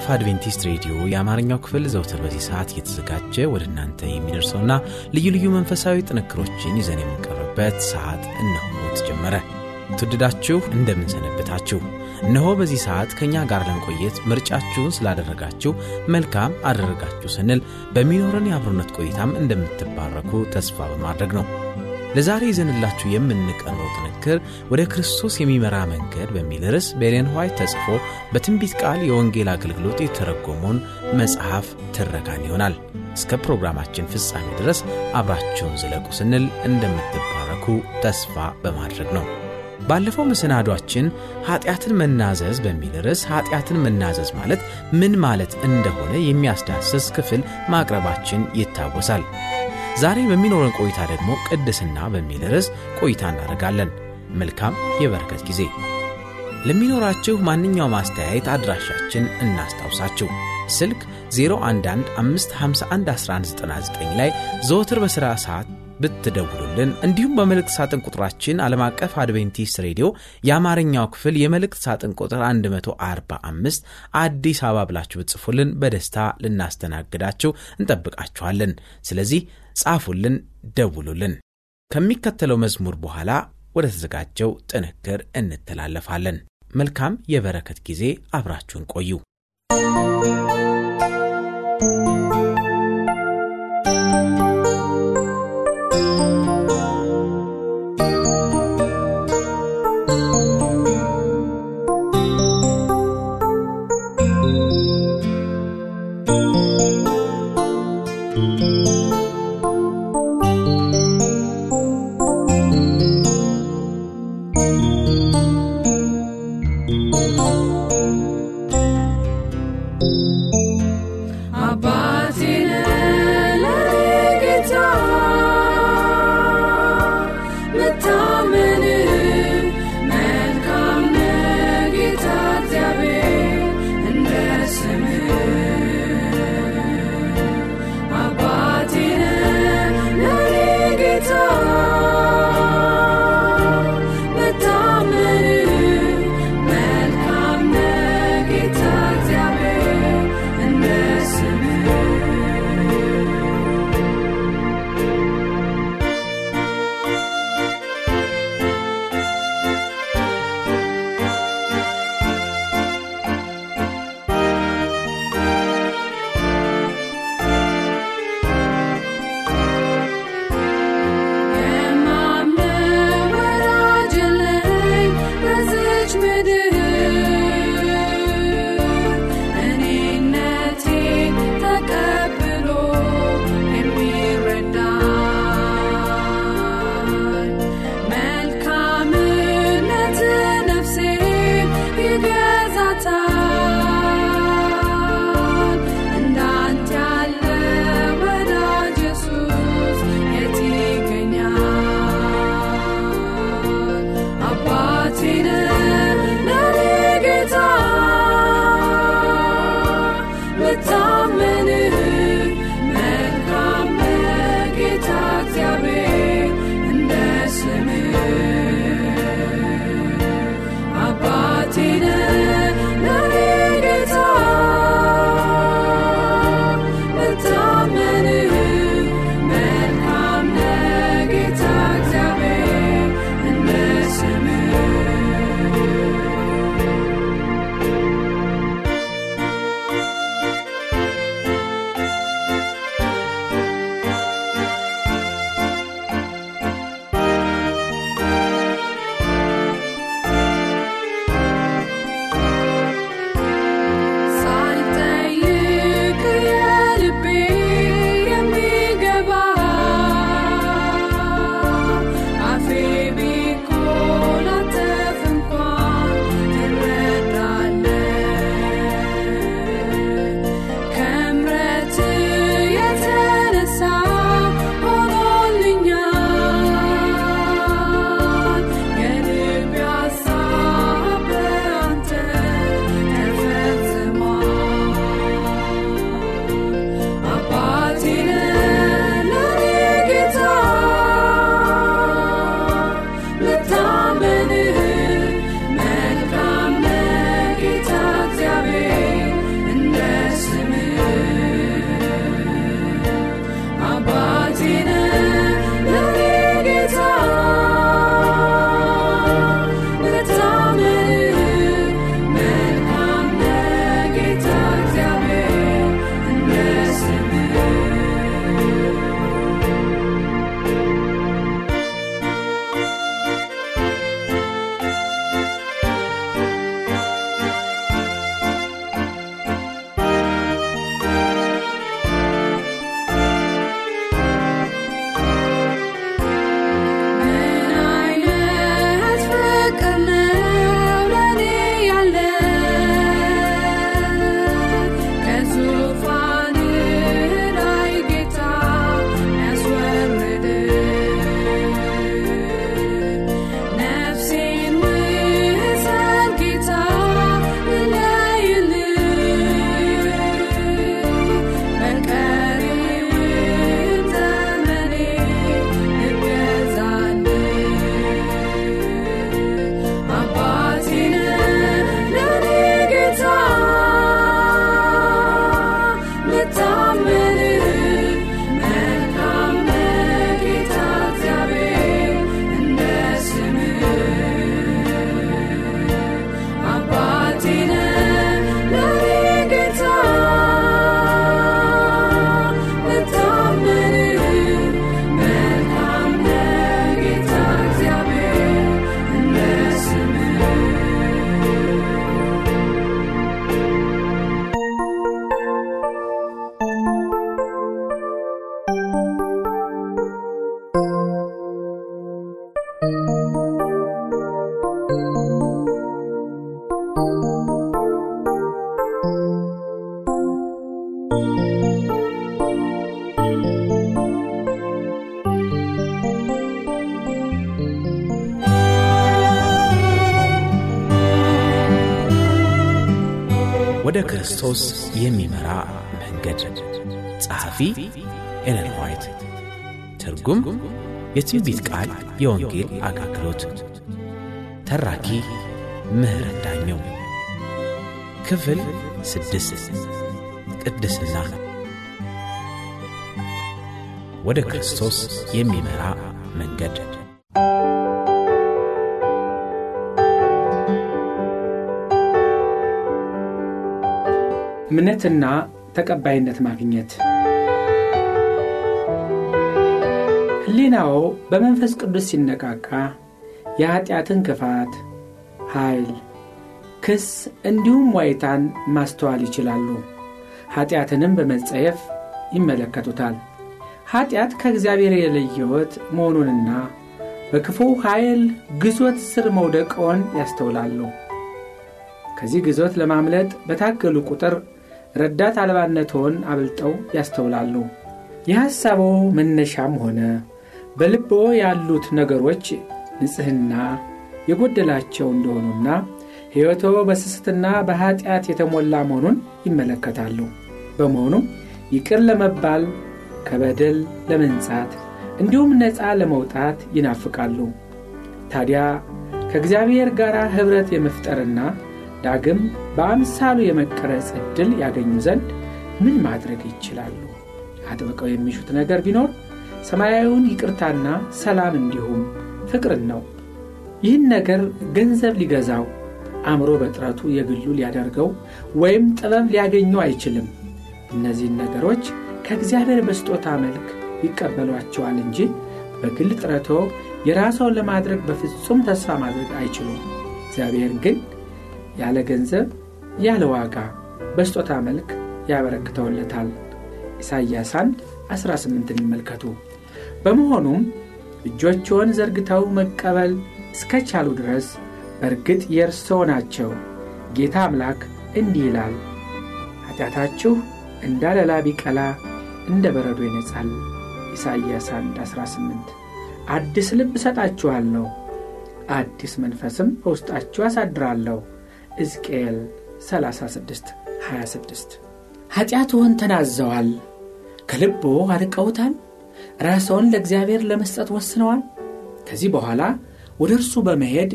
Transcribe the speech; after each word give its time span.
አቀፍ 0.00 0.12
አድቬንቲስት 0.14 0.62
ሬዲዮ 0.66 0.92
የአማርኛው 1.10 1.58
ክፍል 1.64 1.84
ዘውትር 1.92 2.20
በዚህ 2.22 2.42
ሰዓት 2.46 2.68
እየተዘጋጀ 2.72 3.44
ወደ 3.52 3.64
እናንተ 3.68 4.00
የሚደርሰውና 4.08 4.72
ልዩ 5.14 5.26
ልዩ 5.34 5.46
መንፈሳዊ 5.56 6.04
ጥንክሮችን 6.08 6.78
ይዘን 6.80 7.02
የምንቀርብበት 7.02 7.76
ሰዓት 7.88 8.22
እነሆ 8.42 8.64
ተጀመረ። 8.92 9.34
ትውድዳችሁ 9.98 10.58
እንደምንሰነብታችሁ 10.76 11.80
እነሆ 12.22 12.48
በዚህ 12.58 12.80
ሰዓት 12.86 13.12
ከእኛ 13.18 13.44
ጋር 13.52 13.64
ለመቆየት 13.68 14.18
ምርጫችሁን 14.30 14.94
ስላደረጋችሁ 14.98 15.74
መልካም 16.14 16.58
አደረጋችሁ 16.70 17.30
ስንል 17.36 17.62
በሚኖረን 17.92 18.50
የአብሮነት 18.50 18.92
ቆይታም 18.98 19.36
እንደምትባረኩ 19.42 20.32
ተስፋ 20.56 20.88
በማድረግ 20.92 21.32
ነው። 21.38 21.46
ለዛሬ 22.16 22.42
ይዘንላችሁ 22.48 23.08
የምንቀርበው 23.12 23.90
ጥንክር 23.96 24.38
ወደ 24.70 24.82
ክርስቶስ 24.92 25.34
የሚመራ 25.40 25.76
መንገድ 25.92 26.28
በሚል 26.36 26.62
ርዕስ 26.74 26.88
በኤሌን 26.98 27.28
ዋይት 27.36 27.54
ተጽፎ 27.60 27.86
በትንቢት 28.32 28.72
ቃል 28.82 29.00
የወንጌል 29.06 29.50
አገልግሎት 29.54 30.00
የተረጎመውን 30.04 30.78
መጽሐፍ 31.20 31.66
ትረካን 31.96 32.46
ይሆናል። 32.46 32.74
እስከ 33.14 33.38
ፕሮግራማችን 33.44 34.10
ፍጻሜ 34.12 34.48
ድረስ 34.60 34.80
አብራችሁን 35.20 35.78
ዝለቁ 35.82 36.06
ስንል 36.18 36.46
እንደምትባረኩ 36.68 37.66
ተስፋ 38.04 38.34
በማድረግ 38.64 39.10
ነው። 39.18 39.24
ባለፈው 39.88 40.24
መሰናዷችን 40.30 41.06
ኀጢአትን 41.46 41.92
መናዘዝ 42.00 42.56
በሚል 42.64 42.94
ርዕስ 43.06 43.22
ኀጢአትን 43.30 43.78
መናዘዝ 43.84 44.30
ማለት 44.36 44.60
ምን 45.00 45.14
ማለት 45.24 45.52
እንደሆነ 45.68 46.12
የሚያስዳስስ 46.22 47.06
ክፍል 47.16 47.42
ማቅረባችን 47.72 48.42
ይታወሳል። 48.60 49.24
ዛሬ 49.98 50.18
በሚኖረን 50.28 50.74
ቆይታ 50.78 50.98
ደግሞ 51.10 51.30
ቅድስና 51.46 51.98
በሚል 52.12 52.42
ርዕስ 52.52 52.66
ቆይታ 53.00 53.22
እናደርጋለን። 53.32 53.90
መልካም 54.40 54.74
የበረከት 55.02 55.42
ጊዜ። 55.48 55.60
ለሚኖራችሁ 56.66 57.34
ማንኛውም 57.46 57.94
አስተያየት 57.98 58.46
አድራሻችን 58.54 59.24
እናስታውሳችሁ። 59.44 60.28
ስልክ 60.76 61.00
0115511199 61.36 64.16
ላይ 64.20 64.30
ዘወትር 64.68 64.98
በሥራ 65.04 65.24
ሰዓት 65.44 65.68
ብትደውሉልን 66.02 66.90
እንዲሁም 67.06 67.32
በመልእክት 67.38 67.72
ሳጥን 67.74 68.02
ቁጥራችን 68.06 68.62
ዓለም 68.66 68.82
አቀፍ 68.86 69.12
አድቬንቲስት 69.22 69.76
ሬዲዮ 69.86 70.06
የአማርኛው 70.48 71.06
ክፍል 71.14 71.34
የመልእክት 71.40 71.80
ሳጥን 71.84 72.12
ቁጥር 72.20 72.40
145 72.44 73.80
አዲስ 74.22 74.58
አበባ 74.66 74.84
ብላችሁ 74.90 75.16
ብትጽፉልን 75.20 75.70
በደስታ 75.82 76.16
ልናስተናግዳችሁ 76.44 77.50
እንጠብቃችኋለን። 77.78 78.72
ስለዚህ 79.04 79.42
ጻፉልን፣ 79.80 80.36
ደውሉልን። 80.76 81.34
ከሚከተለው 81.90 82.58
መዝሙር 82.64 82.96
በኋላ 83.04 83.30
ወደ 83.76 83.86
ተዘጋጀው 83.92 84.50
ጥንክር 84.70 85.20
እንተላለፋለን። 85.36 86.38
መልካም 86.74 87.20
የበረከት 87.32 87.78
ጊዜ፣ 87.88 88.02
አብራችሁን 88.34 88.84
ቆዩ። 88.94 89.10
ወደ 433.90 434.02
ክርስቶስ 434.02 434.60
የሚመራ 434.96 435.46
መንገድ። 436.02 436.40
ጸሐፊ 437.20 437.58
ኤለን 438.44 438.68
ዋይት። 438.80 439.04
ትርጉም 440.02 440.40
የትንቢት 441.16 441.60
ቃል 441.68 441.90
የወንጌል 442.20 442.82
አገልግሎት። 442.82 443.42
ተራኪ 444.68 445.08
ምህረት 445.92 446.38
ዳኘው። 446.44 446.80
ክፍል 448.28 448.60
ስድስት። 449.04 449.66
ቅድስና። 450.62 451.16
ወደ 454.24 454.40
ክርስቶስ 454.40 454.98
የሚመራ 455.34 455.82
መንገድ 456.34 456.78
እምነትና 464.80 465.24
ተቀባይነት 465.76 466.38
ማግኘት 466.44 466.90
ሕሊናዎ 470.44 470.92
በመንፈስ 471.30 471.72
ቅዱስ 471.80 472.04
ሲነቃቃ 472.10 472.68
የኀጢአትን 473.60 474.20
ክፋት፣ 474.26 474.72
ኃይል፣ 475.52 475.88
ክስ 476.84 477.06
እንዲሁም 477.44 477.88
ዋይታን 477.96 478.42
ማስተዋል 478.68 479.22
ይችላሉ። 479.26 479.68
ኀጢአትንም 480.54 481.16
በመጸየፍ 481.18 481.80
ይመለከቱታል። 482.34 483.16
ኀጢአት 483.92 484.32
ከእግዚአብሔር 484.40 484.94
የለየወት 484.98 485.74
መሆኑንና 485.92 486.48
በክፉ 487.32 487.58
ኃይል 487.84 488.22
ግዞት 488.62 488.98
ስር 489.08 489.28
መውደቀውን 489.32 490.00
ያስተውላሉ። 490.18 490.78
ከዚህ 492.18 492.40
ግዞት 492.48 492.74
ለማምለጥ 492.80 493.30
በታገሉ 493.46 493.98
ቁጥር 494.08 494.34
ረዳት 494.94 495.36
አልባነትዎን 495.42 496.16
አብልጠው 496.30 496.72
ያስተውላሉ። 496.96 497.54
የሐሳቦ 498.30 498.80
መነሻም 499.16 499.74
ሆነ 499.82 500.00
በልቦ 500.76 501.10
ያሉት 501.40 501.86
ነገሮች 501.98 502.46
ንጽሕና 503.02 503.52
የጎደላቸው 504.30 505.08
እንደሆኑና 505.14 505.68
ሕይወቶ 506.34 506.64
በስስትና 506.88 507.46
በኀጢአት 507.68 508.24
የተሞላ 508.30 508.82
መሆኑን 508.90 509.16
ይመለከታሉ። 509.46 510.18
በመሆኑም 510.78 511.24
ይቅር 511.74 512.00
ለመባል 512.06 512.62
ከበደል 513.26 513.78
ለመንጻት 514.10 514.72
እንዲሁም 515.20 515.50
ነፃ 515.60 515.80
ለመውጣት 516.00 516.60
ይናፍቃሉ። 516.76 517.38
ታዲያ 518.32 518.60
ከእግዚአብሔር 519.30 519.88
ጋር 519.98 520.14
ኅብረት 520.32 520.68
የመፍጠርና 520.74 521.40
ዳግም 522.04 522.40
በአምሳሉ 522.76 523.38
የመቀረጽ 523.44 524.08
ዕድል 524.20 524.50
ያገኙ 524.62 524.92
ዘንድ 525.06 525.26
ምን 525.82 525.96
ማድረግ 526.06 526.40
ይችላሉ? 526.50 526.94
አጥብቀው 527.70 528.08
የሚሹት 528.10 528.48
ነገር 528.58 528.80
ቢኖር 528.86 529.10
ሰማያዊውን 529.68 530.24
ይቅርታና 530.30 530.86
ሰላም 531.20 531.54
እንዲሁም 531.60 532.02
ፍቅርን 532.50 532.82
ነው። 532.90 533.00
ይህን 533.82 534.04
ነገር 534.14 534.40
ገንዘብ 534.76 535.14
ሊገዛው፣ 535.20 535.64
አእምሮ 536.24 536.50
በጥረቱ 536.62 537.00
የግሉ 537.16 537.44
ሊያደርገው 537.58 538.08
ወይም 538.62 538.86
ጥበብ 538.98 539.26
ሊያገኘው 539.34 539.80
አይችልም። 539.84 540.26
እነዚህን 540.92 541.38
ነገሮች 541.42 541.84
ከእግዚአብሔር 542.26 542.80
በስጦታ 542.86 543.26
መልክ 543.44 543.66
ይቀበሏቸዋል 544.04 544.96
እንጂ 545.04 545.18
በግል 545.80 546.10
ጥረቶ 546.20 546.48
የራሰውን 547.08 547.56
ለማድረግ 547.58 548.00
በፍጹም 548.08 548.58
ተስፋ 548.66 548.96
ማድረግ 549.02 549.30
አይችሉም። 549.40 549.78
እግዚአብሔር 550.24 550.72
ግን 550.84 550.96
ያለ 551.80 551.98
ገንዘብ 552.08 552.48
ያለ 553.04 553.24
ዋጋ 553.32 553.56
በስጦታ 554.16 554.52
መልክ 554.66 554.88
ያበረክተውለታል። 555.30 556.28
ኢሳይያስ 557.00 557.52
1 557.58 557.82
18 558.14 558.72
ይመልከቱ። 558.78 559.22
በመሆኑም 560.04 560.62
እጆችዎን 561.28 561.90
ዘርግተው 561.98 562.44
መቀበል 562.58 563.12
እስከቻሉ 563.54 564.08
ድረስ 564.20 564.46
በእርግጥ 565.00 565.42
የእርስዎ 565.54 565.98
ናቸው። 566.10 566.50
ጌታ 567.16 567.36
አምላክ 567.46 567.80
እንዲህ 568.20 568.44
ይላል፣ 568.48 568.74
ኃጢአታችሁ 569.66 570.32
እንዳለላ 570.82 571.32
ቢቀላ 571.46 571.80
እንደ 572.50 572.66
በረዶ 572.74 573.00
ይነጻል። 573.08 573.48
ኢሳይያስ 574.14 574.68
1 574.76 575.00
18 575.04 575.68
አዲስ 576.30 576.68
ልብ 576.78 576.92
እሰጣችኋለሁ፣ 576.98 577.84
አዲስ 578.72 579.12
መንፈስም 579.22 579.68
በውስጣችሁ 579.82 580.42
አሳድራለሁ። 580.48 581.18
ሕዝቅኤል 581.78 582.36
36 582.84 583.72
26 584.06 584.78
ኀጢአትዎን 585.30 585.92
ተናዘዋል፣ 586.00 586.68
ከልቦ 587.50 587.82
አርቀውታል፣ 588.14 588.72
ራስዎን 589.46 589.86
ለእግዚአብሔር 589.92 590.42
ለመስጠት 590.50 590.88
ወስነዋል። 590.96 591.40
ከዚህ 592.08 592.30
በኋላ 592.34 592.62
ወደ 593.20 593.32
እርሱ 593.38 593.54
በመሄድ 593.66 594.12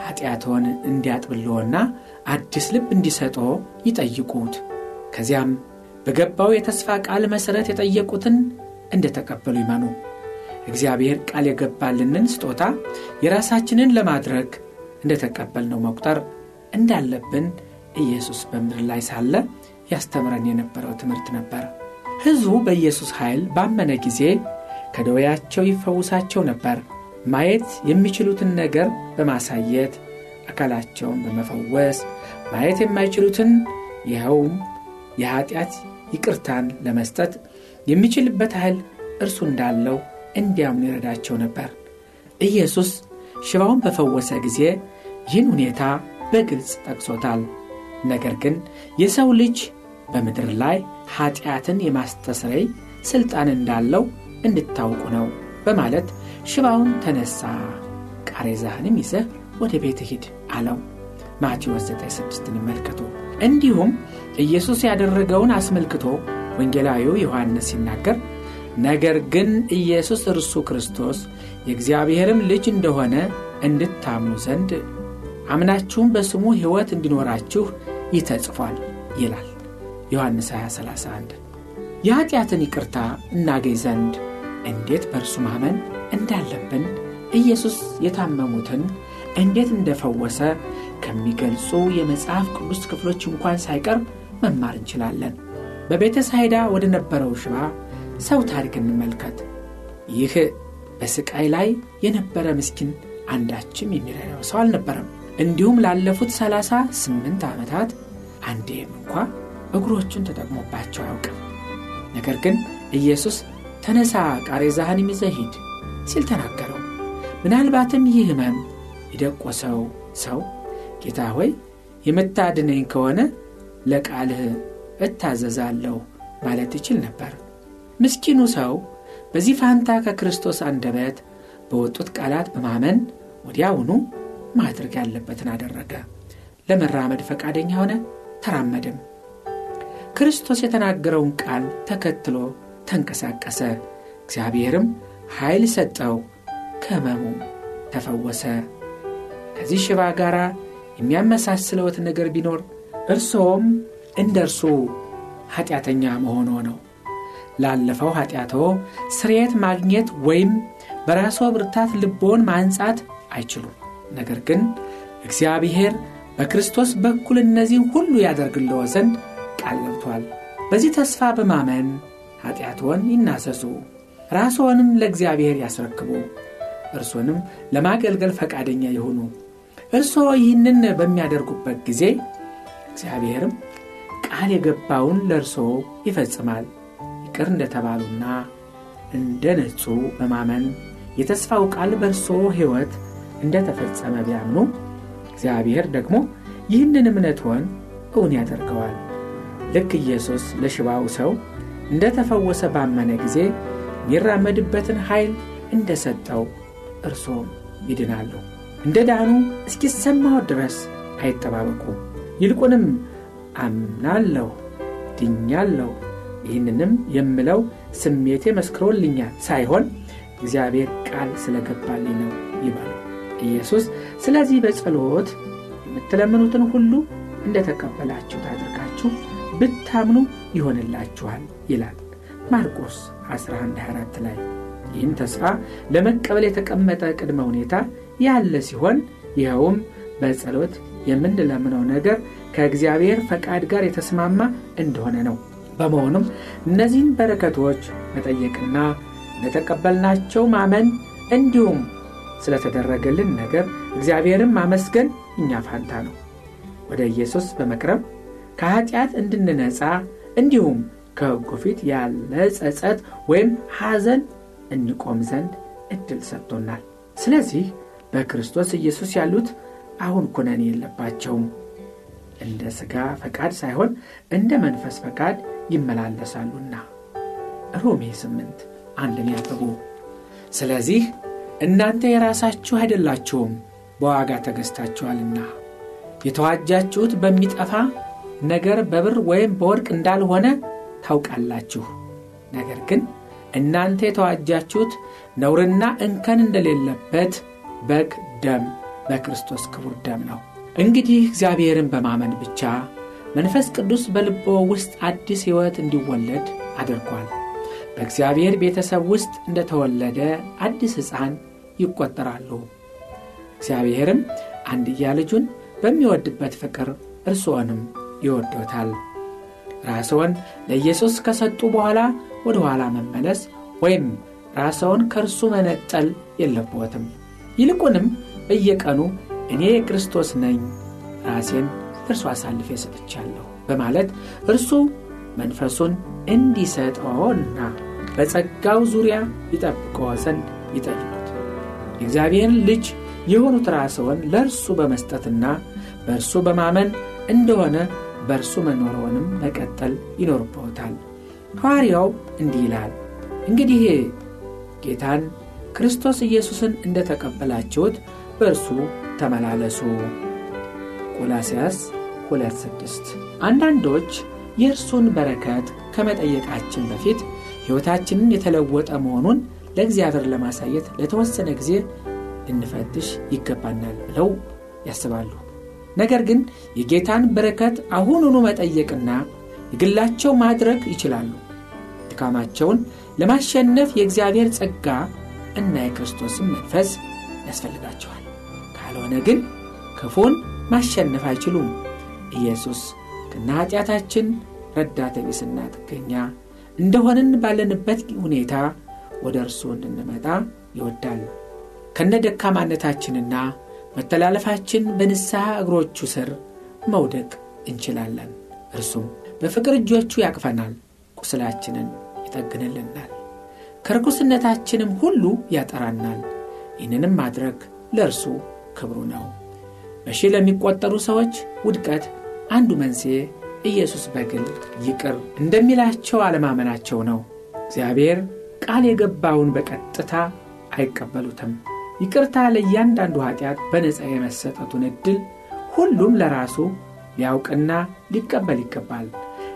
ኀጢአትዎን 0.00 0.66
እንዲያጥብልዎና 0.90 1.76
አዲስ 2.34 2.66
ልብ 2.74 2.86
እንዲሰጦ 2.96 3.36
ይጠይቁት። 3.88 4.54
ከዚያም 5.14 5.50
በገባው 6.06 6.50
የተስፋ 6.56 6.88
ቃል 7.06 7.22
መሠረት 7.32 7.66
የጠየቁትን 7.70 8.36
እንደ 8.92 9.06
ተቀበሉ 9.16 9.56
ይመኑ። 9.62 9.84
እግዚአብሔር 10.70 11.18
ቃል 11.30 11.44
የገባልንን 11.48 12.26
ስጦታ 12.32 12.62
የራሳችንን 13.24 13.94
ለማድረግ 13.96 14.48
እንደ 15.02 15.12
ተቀበልነው 15.22 15.80
መቁጠር 15.86 16.18
እንዳለብን 16.72 17.46
ኢየሱስ 18.02 18.40
በምድር 18.50 18.80
ላይ 18.90 19.00
ሳለ 19.06 19.34
ያስተምረን 19.90 20.44
የነበረው 20.50 20.92
ትምህርት 21.00 21.28
ነበር። 21.36 21.64
ሕዝቡ 22.24 22.54
በኢየሱስ 22.66 23.10
ኃይል 23.18 23.42
ባመነ 23.54 23.92
ጊዜ 24.04 24.20
ከደዌያቸው 24.94 25.64
ይፈውሳቸው 25.68 26.42
ነበር። 26.50 26.78
ማየት 27.26 27.68
የሚችሉትን 27.90 28.50
ነገር 28.60 28.86
በማሳየት 29.16 29.94
አካላቸውን 30.50 31.18
በመፈወስ 31.24 31.98
ማየት 32.52 32.78
የማይችሉትን 32.82 33.50
ይኸውም 34.10 34.54
የኀጢአት 35.20 35.72
ይቅርታን 36.14 36.66
ለመስጠት 36.86 37.32
የሚችልበት 37.86 38.52
ኃይል 38.60 38.78
እርሱ 39.24 39.38
እንዳለው 39.48 39.96
እንዲያምኑ 40.40 40.82
ይረዳቸው 40.88 41.36
ነበር። 41.42 41.68
ኢየሱስ 42.40 42.90
ሽባውን 43.48 43.82
በፈወሰ 43.84 44.30
ጊዜ 44.46 44.58
ይህን 45.26 45.46
ሁኔታ 45.52 45.82
በግልጽ 46.32 46.70
ጠቅሶታል። 46.86 47.40
ነገር 48.04 48.34
ግን 48.42 48.54
የሰው 48.98 49.28
ልጅ 49.40 49.58
በምድር 50.12 50.48
ላይ 50.62 50.76
ኀጢአትን 51.16 51.78
የማስተስረይ 51.86 52.64
ሥልጣን 53.10 53.48
እንዳለው 53.52 54.04
እንድታውቁ 54.44 55.02
ነው 55.16 55.26
በማለት 55.66 56.08
ሽባውን 56.50 56.90
ተነሣ፣ 57.02 57.40
ቃሬዛህንም 58.30 58.96
ይዘህ 59.02 59.24
ወደ 59.60 59.74
ቤት 59.82 60.00
ሂድ 60.08 60.24
አለው። 60.56 60.78
ማቴዎስ 61.42 61.86
9፥6ን 61.92 62.56
ይመልከቱ። 62.58 63.00
እንዲሁም 63.42 63.90
ኢየሱስ 64.44 64.80
ያደረገውን 64.88 65.52
አስመልክቶ 65.56 66.04
ወንጌላዊው 66.58 67.14
ዮሐንስ 67.22 67.68
ሲናገር 67.70 68.16
ነገር 68.80 69.16
ግን 69.32 69.48
ኢየሱስ 69.76 70.22
እርሱ 70.32 70.52
ክርስቶስ 70.68 71.18
የእግዚአብሔርም 71.66 72.40
ልጅ 72.50 72.64
እንደሆነ 72.72 73.14
እንድታምኑ 73.68 74.34
ዘንድ 74.44 74.70
አምናችሁም 75.50 76.08
በስሙ 76.14 76.44
ሕይወት 76.56 76.90
እንዲኖራችሁ 76.96 77.64
ይህ 78.12 78.22
ተጽፏል 78.28 78.76
ይላል 79.20 79.48
ዮሐንስ 80.14 80.48
2031 80.54 81.32
የኀጢአትን 82.06 82.62
ይቅርታ 82.66 82.96
እናገኝ 83.34 83.76
ዘንድ 83.82 84.14
እንዴት 84.70 85.04
በእርሱ 85.10 85.34
ማመን 85.46 85.76
እንዳለብን 86.16 86.84
ኢየሱስ 87.38 87.76
የታመሙትን 88.04 88.82
እንዴት 89.40 89.70
እንደፈወሰ 89.76 90.38
ከሚገልጹ 91.04 91.68
የመጽሐፍ 91.98 92.46
ቅዱስ 92.56 92.80
ክፍሎች 92.90 93.20
እንኳን 93.30 93.62
ሳይቀር 93.64 93.98
መማር 94.42 94.74
እንችላለን። 94.80 95.34
በቤተ 95.90 96.18
ሳይዳ 96.28 96.56
ወደ 96.74 96.84
ነበረው 96.94 97.32
ሽባ 97.42 97.56
ሰው 98.26 98.40
ታሪክ 98.50 98.74
እንመልከት። 98.80 99.38
ይህ 100.14 100.34
በስቃይ 101.00 101.46
ላይ 101.54 101.68
የነበረ 102.04 102.46
ምስኪን 102.58 102.90
አንዳችም 103.30 103.94
የሚረዳው 103.96 104.42
ሰው 104.48 104.58
አልነበረም። 104.62 105.08
እንዲሁም 105.38 105.76
ላለፉት 105.84 106.30
ሰላሳ 106.36 106.70
ስምንት 107.00 107.42
ዓመታት 107.48 107.90
አንዴም 108.50 108.90
እንኳ 108.98 109.12
እግሮቹን 109.74 110.26
ተጠቅሞባቸው 110.28 111.02
አያውቅም። 111.04 111.36
ነገር 112.16 112.36
ግን 112.44 112.56
ኢየሱስ 112.98 113.36
ተነሳ፣ 113.84 114.14
ቃሬዛህን 114.48 115.00
ይዘህ 115.04 115.34
ሂድ 115.38 115.54
ሲል 116.04 116.24
ተናገረው። 116.30 116.78
ምናልባትም 117.44 118.04
ይህ 118.10 118.26
ሕመም 118.30 118.56
የደቆሰው 119.12 119.78
ሰው 120.24 120.38
ጌታ 121.02 121.20
ሆይ 121.36 121.50
የምታድነኝ 122.04 122.82
ከሆነ 122.92 123.20
ለቃልህ 123.86 124.42
እታዘዛለሁ 125.06 125.96
ማለት 126.44 126.72
ይችል 126.78 126.98
ነበር። 127.06 127.32
ምስኪኑ 128.00 128.40
ሰው 128.56 128.72
በዚህ 129.32 129.54
ፋንታ 129.60 129.88
ከክርስቶስ 130.04 130.58
አንደበት 130.68 131.16
በወጡት 131.70 132.08
ቃላት 132.18 132.48
በማመን 132.54 132.98
ወዲያውኑ 133.46 133.90
ማድረግ 134.58 134.92
ያለበትን 134.98 135.48
አደረገ። 135.52 135.92
ለመራመድ 136.68 137.22
ፈቃደኛ 137.28 137.70
ሆነ። 137.80 137.92
ተራመደም። 138.44 138.98
ክርስቶስ 140.16 140.58
የተናገረውን 140.64 141.30
ቃል 141.42 141.64
ተከትሎ 141.88 142.36
ተንቀሳቀሰ። 142.88 143.60
እግዚአብሔርም 144.24 144.86
ኃይል 145.38 145.64
ሰጠው፣ 145.74 146.14
ከሕመሙም 146.82 147.36
ተፈወሰ። 147.92 148.42
ከዚህ 149.56 149.80
ሽባ 149.86 150.00
ጋር 150.20 150.36
የሚያመሳስለውት 151.00 151.96
ነገር 152.06 152.28
ቢኖር 152.34 152.60
እርስዎም 153.10 153.64
እንደ 154.18 154.36
እርሱ 154.46 154.60
ኀጢአተኛ 155.54 156.04
መሆኖ 156.24 156.50
ነው። 156.68 156.76
ላለፈው 157.58 158.10
ኀጢአቶ 158.18 158.54
ስርየት 159.10 159.52
ማግኘት 159.64 160.10
ወይም 160.26 160.50
በራስዎ 161.06 161.48
ብርታት 161.54 161.90
ልቦን 162.02 162.42
ማንጻት 162.50 162.98
አይችሉም። 163.32 163.76
ነገር 164.18 164.38
ግን 164.48 164.60
እግዚአብሔር 165.24 165.92
በክርስቶስ 166.36 166.90
በኩል 167.02 167.38
እነዚህ 167.42 167.80
ሁሉ 167.94 168.12
ያደርግልዎ 168.24 168.80
ዘንድ 168.92 169.14
ቃል 169.60 169.78
ገብቷል። 169.84 170.22
በዚህ 170.70 170.90
ተስፋ 170.96 171.30
በማመን 171.36 171.88
ኀጢአትዎን 172.44 173.02
ይናሰሱ፣ 173.12 173.62
ራስዎንም 174.32 174.88
ለእግዚአብሔር 175.00 175.56
ያስረክቡ፣ 175.62 176.10
እርሱንም 176.94 177.38
ለማገልገል 177.74 178.32
ፈቃደኛ 178.38 178.84
ይሁኑ። 178.94 179.18
እርስዎ 179.92 180.26
ይህንን 180.40 180.78
በሚያደርጉበት 180.98 181.78
ጊዜ 181.88 182.02
እግዚአብሔርም 182.92 183.52
ቃል 184.26 184.50
የገባውን 184.54 185.18
ለእርስዎ 185.28 185.68
ይፈጽማል። 186.06 186.64
ይቅር 187.26 187.48
እንደተባሉና 187.52 188.24
እንደ 189.14 189.44
ነጹ 189.58 189.82
በማመን 190.18 190.64
የተስፋው 191.20 191.64
ቃል 191.74 191.92
በእርስዎ 192.00 192.40
ሕይወት 192.56 192.92
እንደ 193.40 193.56
ተፈጸመ 193.68 194.14
ቢያምኑ 194.26 194.56
እግዚአብሔር 195.32 195.86
ደግሞ 195.94 196.16
ይህንን 196.72 197.08
እምነትዎን 197.10 197.62
እውን 198.14 198.32
ያደርገዋል። 198.38 198.96
ልክ 199.74 199.90
ኢየሱስ 200.00 200.44
ለሽባው 200.62 201.04
ሰው 201.16 201.30
እንደ 201.90 202.04
ተፈወሰ 202.16 202.62
ባመነ 202.74 203.10
ጊዜ 203.22 203.36
የሚራመድበትን 204.04 204.98
ኃይል 205.08 205.32
እንደ 205.72 205.90
ሰጠው 206.02 206.42
እርሶም 207.08 207.46
ይድናሉ። 207.88 208.32
እንደ 208.84 208.98
ዳኑ 209.10 209.30
እስኪሰማው 209.68 210.38
ድረስ 210.50 210.76
አይጠባበቁ። 211.22 211.82
ይልቁንም 212.42 212.84
አምናለሁ፣ 213.64 214.48
ድኛለሁ፣ 215.18 215.90
ይህንንም 216.46 216.92
የምለው 217.16 217.60
ስሜቴ 218.00 218.52
መስክሮልኛል 218.58 219.34
ሳይሆን 219.48 219.84
እግዚአብሔር 220.42 220.90
ቃል 221.08 221.30
ስለገባልኝ 221.42 222.18
ነው 222.22 222.32
ይበሉ። 222.66 222.99
ኢየሱስ 223.46 223.84
ስለዚህ 224.24 224.58
በጸሎት 224.64 225.28
የምትለምኑትን 225.86 226.64
ሁሉ 226.72 226.92
እንደ 227.46 227.58
ተቀበላችሁት 227.68 228.46
አድርጋችሁ 228.52 229.10
ብታምኑ 229.60 230.18
ይሆንላችኋል 230.56 231.42
ይላል 231.70 231.96
ማርቆስ 232.52 232.96
1124 233.30 234.20
ላይ። 234.24 234.36
ይህን 234.94 235.12
ተስፋ 235.18 235.42
ለመቀበል 235.94 236.44
የተቀመጠ 236.46 237.02
ቅድመ 237.18 237.40
ሁኔታ 237.48 237.74
ያለ 238.24 238.54
ሲሆን 238.68 238.96
ይኸውም 239.38 239.76
በጸሎት 240.20 240.74
የምንለምነው 241.10 241.82
ነገር 241.92 242.16
ከእግዚአብሔር 242.54 243.18
ፈቃድ 243.28 243.62
ጋር 243.70 243.82
የተስማማ 243.86 244.40
እንደሆነ 244.78 245.16
ነው። 245.28 245.36
በመሆኑም 245.78 246.24
እነዚህን 246.66 247.14
በረከቶች 247.18 247.82
መጠየቅና 248.14 248.76
እንደተቀበልናቸው 249.36 250.44
ማመን 250.54 250.88
እንዲሁም 251.32 251.78
ስለተደረገልን 252.44 253.30
ነገር 253.40 253.64
እግዚአብሔርን 253.96 254.54
ማመስገን 254.56 255.08
እኛ 255.40 255.60
ፋንታ 255.66 255.92
ነው። 256.06 256.14
ወደ 256.90 257.00
ኢየሱስ 257.12 257.46
በመቅረብ 257.58 258.00
ከኀጢአት 258.60 259.12
እንድንነጻ 259.20 259.80
እንዲሁም 260.40 260.78
ከሕጉ 261.18 261.50
ፊት 261.62 261.80
ያለ 261.90 262.32
ጸጸት 262.58 262.98
ወይም 263.30 263.50
ሐዘን 263.78 264.22
እንቆም 264.76 265.20
ዘንድ 265.30 265.52
ዕድል 265.94 266.20
ሰጥቶናል። 266.28 266.82
ስለዚህ 267.16 267.64
በክርስቶስ 268.12 268.70
ኢየሱስ 268.78 269.10
ያሉት 269.18 269.48
አሁን 270.00 270.24
ኩነኔ 270.36 270.62
የለባቸውም። 270.68 271.44
እንደ 272.44 272.62
ሥጋ 272.76 272.94
ፈቃድ 273.22 273.52
ሳይሆን 273.58 273.90
እንደ 274.30 274.50
መንፈስ 274.62 274.96
ፈቃድ 275.04 275.36
ይመላለሳሉና። 275.74 276.74
ሮሜ 277.82 278.02
8 278.20 278.62
አንድን 278.98 279.28
ያብቡ። 279.34 279.60
ስለዚህ 280.52 281.02
እናንተ 281.60 282.02
የራሳችሁ 282.10 282.74
አይደላችሁም፣ 282.78 283.50
በዋጋ 284.00 284.30
ተገዝታችኋልና 284.44 285.38
የተዋጃችሁት 286.26 287.12
በሚጠፋ 287.22 287.72
ነገር 288.50 288.78
በብር 288.90 289.16
ወይም 289.28 289.52
በወርቅ 289.58 289.86
እንዳልሆነ 289.96 290.46
ታውቃላችሁ። 291.04 291.84
ነገር 292.52 292.78
ግን 292.88 293.00
እናንተ 293.54 294.00
የተዋጃችሁት 294.06 294.92
ነውርና 295.36 295.84
እንከን 296.06 296.40
እንደሌለበት 296.44 297.34
በግ 297.88 298.10
ደም 298.44 298.64
በክርስቶስ 299.08 299.62
ክቡር 299.72 299.94
ደም 300.06 300.22
ነው። 300.30 300.38
እንግዲህ 300.76 301.20
እግዚአብሔርን 301.28 301.90
በማመን 301.92 302.34
ብቻ 302.42 302.60
መንፈስ 303.36 303.66
ቅዱስ 303.76 304.04
በልቦ 304.14 304.44
ውስጥ 304.72 304.92
አዲስ 305.08 305.42
ሕይወት 305.46 305.76
እንዲወለድ 305.82 306.46
አድርጓል። 306.80 307.28
በእግዚአብሔር 307.94 308.54
ቤተሰብ 308.60 309.02
ውስጥ 309.12 309.32
እንደተወለደ 309.48 310.18
አዲስ 310.60 310.92
ሕፃን 311.00 311.32
ይቆጠራሉ። 311.80 312.50
እግዚአብሔርም 313.56 314.20
አንድያ 314.72 315.12
ልጁን 315.18 315.44
በሚወድበት 315.82 316.54
ፍቅር 316.60 316.88
እርስዎንም 317.26 317.80
ይወዶታል። 318.24 318.90
ራስዎን 319.88 320.32
ለኢየሱስ 320.68 321.14
ከሰጡ 321.26 321.60
በኋላ 321.74 321.98
ወደ 322.46 322.56
ኋላ 322.64 322.82
መመለስ 322.96 323.40
ወይም 323.82 324.04
ራስዎን 324.58 325.02
ከእርሱ 325.12 325.40
መነጠል 325.52 326.06
የለብዎትም። 326.40 327.04
ይልቁንም 327.58 328.06
በየቀኑ 328.48 329.00
እኔ 329.52 329.62
የክርስቶስ 329.70 330.30
ነኝ፣ 330.42 330.58
ራሴን 331.28 331.66
እርሱ 332.10 332.24
አሳልፌ 332.32 332.68
ሰጥቻለሁ 332.82 333.46
በማለት 333.68 334.08
እርሱ 334.50 334.70
መንፈሱን 335.40 335.92
እንዲሰጠዎና 336.34 337.58
በጸጋው 338.16 338.80
ዙሪያ 338.92 339.16
ይጠብቀዎ 339.54 340.08
ዘንድ 340.24 340.46
ይጠይቁት። 340.76 341.19
የእግዚአብሔርን 342.00 342.58
ልጅ 342.68 342.84
የሆኑት 343.32 343.66
ራስዎን 343.74 344.20
ለእርሱ 344.32 344.66
በመስጠትና 344.78 345.44
በእርሱ 346.06 346.32
በማመን 346.46 346.88
እንደሆነ 347.28 347.76
በእርሱ 348.28 348.54
መኖረውንም 348.66 349.26
መቀጠል 349.42 349.92
ይኖርብዎታል። 350.20 350.94
ሐዋርያው 351.60 352.08
እንዲህ 352.40 352.62
ይላል፣ 352.66 352.92
እንግዲህ 353.48 353.82
ጌታን 354.84 355.22
ክርስቶስ 355.76 356.18
ኢየሱስን 356.26 356.72
እንደ 356.86 356.98
ተቀበላችሁት 357.08 357.96
በእርሱ 358.38 358.66
ተመላለሱ። 359.20 359.78
ቆላስያስ 361.16 361.78
2፥6 362.30 363.14
አንዳንዶች 363.42 364.10
የእርሱን 364.58 365.06
በረከት 365.16 365.66
ከመጠየቃችን 365.94 366.84
በፊት 366.90 367.20
ሕይወታችንን 367.64 368.32
የተለወጠ 368.34 368.90
መሆኑን 369.04 369.38
ለእግዚአብሔር 369.76 370.24
ለማሳየት 370.32 370.86
ለተወሰነ 371.00 371.48
ጊዜ 371.60 371.70
ልንፈትሽ 372.48 373.08
ይገባናል 373.34 373.96
ብለው 374.08 374.28
ያስባሉ። 374.88 375.30
ነገር 375.96 376.22
ግን 376.28 376.40
የጌታን 376.78 377.24
በረከት 377.36 377.76
አሁኑኑ 377.96 378.36
መጠየቅና 378.46 379.10
የግላቸው 379.72 380.32
ማድረግ 380.42 380.80
ይችላሉ። 380.92 381.30
ድካማቸውን 382.10 382.78
ለማሸነፍ 383.20 383.90
የእግዚአብሔር 383.98 384.48
ጸጋ 384.58 384.86
እና 385.56 385.74
የክርስቶስን 385.82 386.48
መንፈስ 386.54 386.90
ያስፈልጋቸዋል። 387.48 388.24
ካልሆነ 388.76 389.14
ግን 389.26 389.38
ክፉን 390.00 390.34
ማሸነፍ 390.72 391.24
አይችሉም። 391.30 391.68
ኢየሱስ 392.38 392.80
ከነ 393.32 393.48
ኃጢአታችን 393.58 394.26
ረዳተ 394.76 395.16
ቢስና 395.26 395.58
ጥገኛ 395.74 396.12
እንደሆንን 396.78 397.30
ባለንበት 397.42 398.02
ሁኔታ 398.22 398.54
ወደ 399.22 399.36
እርሱ 399.44 399.60
እንድንመጣ 399.74 400.26
ይወዳል። 400.78 401.22
ከነ 401.96 402.12
ደካማነታችንና 402.24 403.34
መተላለፋችን 403.96 404.84
በንስሐ 404.98 405.46
እግሮቹ 405.62 406.06
ስር 406.12 406.28
መውደቅ 406.92 407.30
እንችላለን። 407.70 408.30
እርሱም 408.74 409.06
በፍቅር 409.40 409.74
እጆቹ 409.78 410.12
ያቅፈናል፣ 410.24 410.72
ቁስላችንን 411.16 411.88
ይጠግንልናል፣ 412.26 413.10
ከርኩስነታችንም 413.86 414.90
ሁሉ 415.02 415.22
ያጠራናል። 415.54 416.20
ይህንንም 416.80 417.14
ማድረግ 417.20 417.58
ለእርሱ 417.96 418.22
ክብሩ 418.78 418.98
ነው። 419.12 419.24
በሺህ 420.04 420.30
ለሚቆጠሩ 420.34 420.94
ሰዎች 421.06 421.34
ውድቀት 421.66 422.04
አንዱ 422.50 422.70
መንስኤ 422.82 423.16
ኢየሱስ 423.64 424.04
በግል 424.12 424.44
ይቅር 424.86 425.16
እንደሚላቸው 425.42 426.18
አለማመናቸው 426.26 427.00
ነው። 427.10 427.18
እግዚአብሔር 427.64 428.18
ቃል 428.70 428.84
የገባውን 428.86 429.48
በቀጥታ 429.54 430.12
አይቀበሉትም። 430.74 431.52
ይቅርታ 432.02 432.36
ለእያንዳንዱ 432.54 433.16
ኃጢአት 433.24 433.58
በነፃ 433.70 433.98
የመሰጠቱን 434.10 434.82
ዕድል 434.88 435.16
ሁሉም 435.74 436.12
ለራሱ 436.20 436.56
ሊያውቅና 437.16 437.70
ሊቀበል 438.14 438.58
ይገባል። 438.62 439.06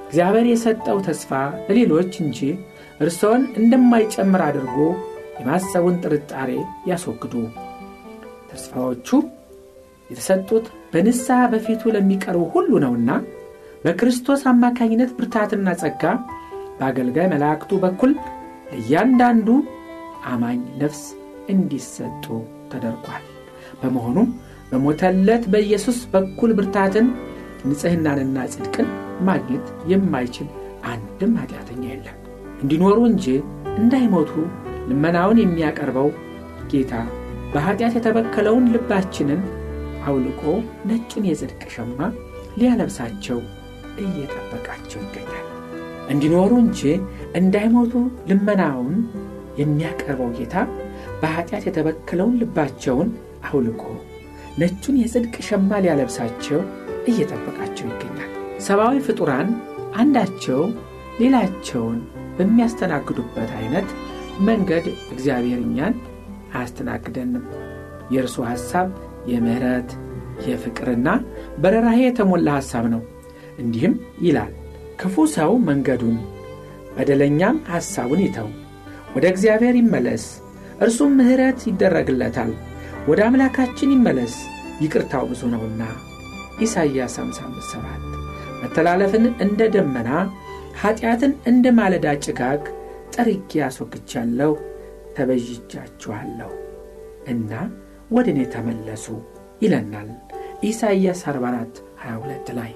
እግዚአብሔር 0.07 0.47
የሰጠው 0.51 0.99
ተስፋ 1.07 1.31
ለሌሎች 1.69 2.13
እንጂ 2.25 2.41
እርስዎን 3.01 3.43
እንደማይጨምር 3.61 4.43
አድርጎ 4.49 4.77
የማሰቡን 5.39 6.01
ጥርጣሬ 6.05 6.51
ያስወግዱ። 6.91 7.35
ተስፋዎቹ 8.51 9.09
የተሰጡት 10.11 10.67
በንስሐ 10.93 11.41
በፊቱ 11.53 11.93
ለሚቀርቡ 11.97 12.45
ሁሉ 12.55 12.73
ነውና 12.85 13.11
በክርስቶስ 13.85 14.43
አማካኝነት 14.51 15.13
ብርታትና 15.17 15.71
ጸጋ 15.83 16.03
በአገልጋይ 16.79 17.29
መላእክቱ 17.33 17.75
በኩል 17.83 18.13
ለእያንዳንዱ 18.71 19.49
አማኝ 20.31 20.61
ነፍስ 20.81 21.03
እንዲሰጡ 21.55 22.25
ተደርጓል። 22.73 23.25
በመሆኑም 23.81 24.29
በሞተለት 24.71 25.45
በኢየሱስ 25.53 25.99
በኩል 26.13 26.53
ብርታትን፣ 26.59 27.07
ንጽሕናንና 27.69 28.39
ጽድቅን 28.53 28.89
ማግኘት 29.29 29.67
የማይችል 29.91 30.49
አንድም 30.85 31.33
ኃጢአተኛ 31.41 31.83
የለም። 31.91 32.19
እንዲኖሩ 32.63 32.99
እንጂ 33.11 33.27
እንዳይሞቱ 33.79 34.33
ልመናውን 34.89 35.41
የሚያቀርበው 35.43 36.09
ጌታ 36.73 36.93
በኀጢአት 37.55 37.97
የተበከለውን 37.97 38.71
ልባችንን 38.75 39.43
አውልቆ 40.05 40.43
ነጭን 40.89 41.27
የጽድቅ 41.29 41.63
ሸማ 41.75 41.99
ሊያለብሳቸው 42.59 43.39
እየጠበቃቸው 44.05 45.01
ይገኛል። 45.05 45.54
እንዲኖሩ 46.09 46.53
እንጂ 46.63 46.81
እንዳይሞቱ 47.39 47.93
ልመናውን 48.31 48.97
የሚያቀርበው 49.61 50.31
ጌታ 50.39 50.55
በኀጢአት 51.21 51.65
የተበከለውን 51.69 52.39
ልባቸውን 52.41 53.11
አውልቆ 53.49 53.83
ነጩን 54.59 54.97
የጽድቅ 55.01 55.35
ሸማ 55.47 55.79
ሊያለብሳቸው 55.85 56.61
እየጠበቃቸው 57.11 57.87
ይገኛል። 57.91 58.31
ሰብአዊ 58.67 58.99
ፍጡራን 59.07 59.49
አንዳቸው 59.95 60.61
ሌላቸውን 61.21 61.99
በሚያስተናግዱበት 62.39 63.51
አይነት 63.59 63.89
መንገድ 64.47 64.85
እግዚአብሔር 65.13 65.61
እኛን 65.67 65.95
አያስተናግደንም። 66.55 67.45
የእርሱ 68.15 68.37
ሐሳብ 68.51 68.89
የምሕረት 69.33 69.91
የፍቅርና 70.47 71.09
በረራሄ 71.63 71.99
የተሞላ 72.05 72.49
ሐሳብ 72.59 72.85
ነው። 72.95 73.03
እንዲህም 73.59 73.95
ይላል፣ 74.23 74.53
ክፉ 74.99 75.25
ሰው 75.35 75.53
መንገዱን 75.69 76.17
በደለኛም 76.97 77.57
ሐሳቡን 77.71 78.21
ይተው፣ 78.25 78.49
ወደ 79.15 79.25
እግዚአብሔር 79.33 79.75
ይመለስ፣ 79.81 80.25
እርሱም 80.85 81.13
ምሕረት 81.19 81.61
ይደረግለታል። 81.69 82.53
ወደ 83.09 83.21
አምላካችን 83.27 83.95
ይመለስ፣ 83.95 84.35
ይቅርታው 84.83 85.25
ብዙ 85.31 85.43
ነውና። 85.53 85.83
ኢሳይያስ 86.65 87.15
57 87.21 88.05
መተላለፍን 88.63 89.25
እንደ 89.45 89.61
ደመና 89.75 90.11
ኀጢአትን 90.81 91.33
እንደ 91.51 91.67
ማለዳ 91.79 92.07
ጭጋግ 92.25 92.63
ጠርጌ 93.15 93.53
አስወግቻለሁ፣ 93.67 94.53
ተበዥቻችኋለሁ 95.17 96.51
እና 97.33 97.53
ወደ 98.11 98.27
እኔ 98.33 98.41
ተመለሱ 98.55 99.05
ይለናል 99.63 100.09
ኢሳይያስ 100.69 101.21
44 101.29 101.77
22 102.05 102.51
ላይ 102.59 102.73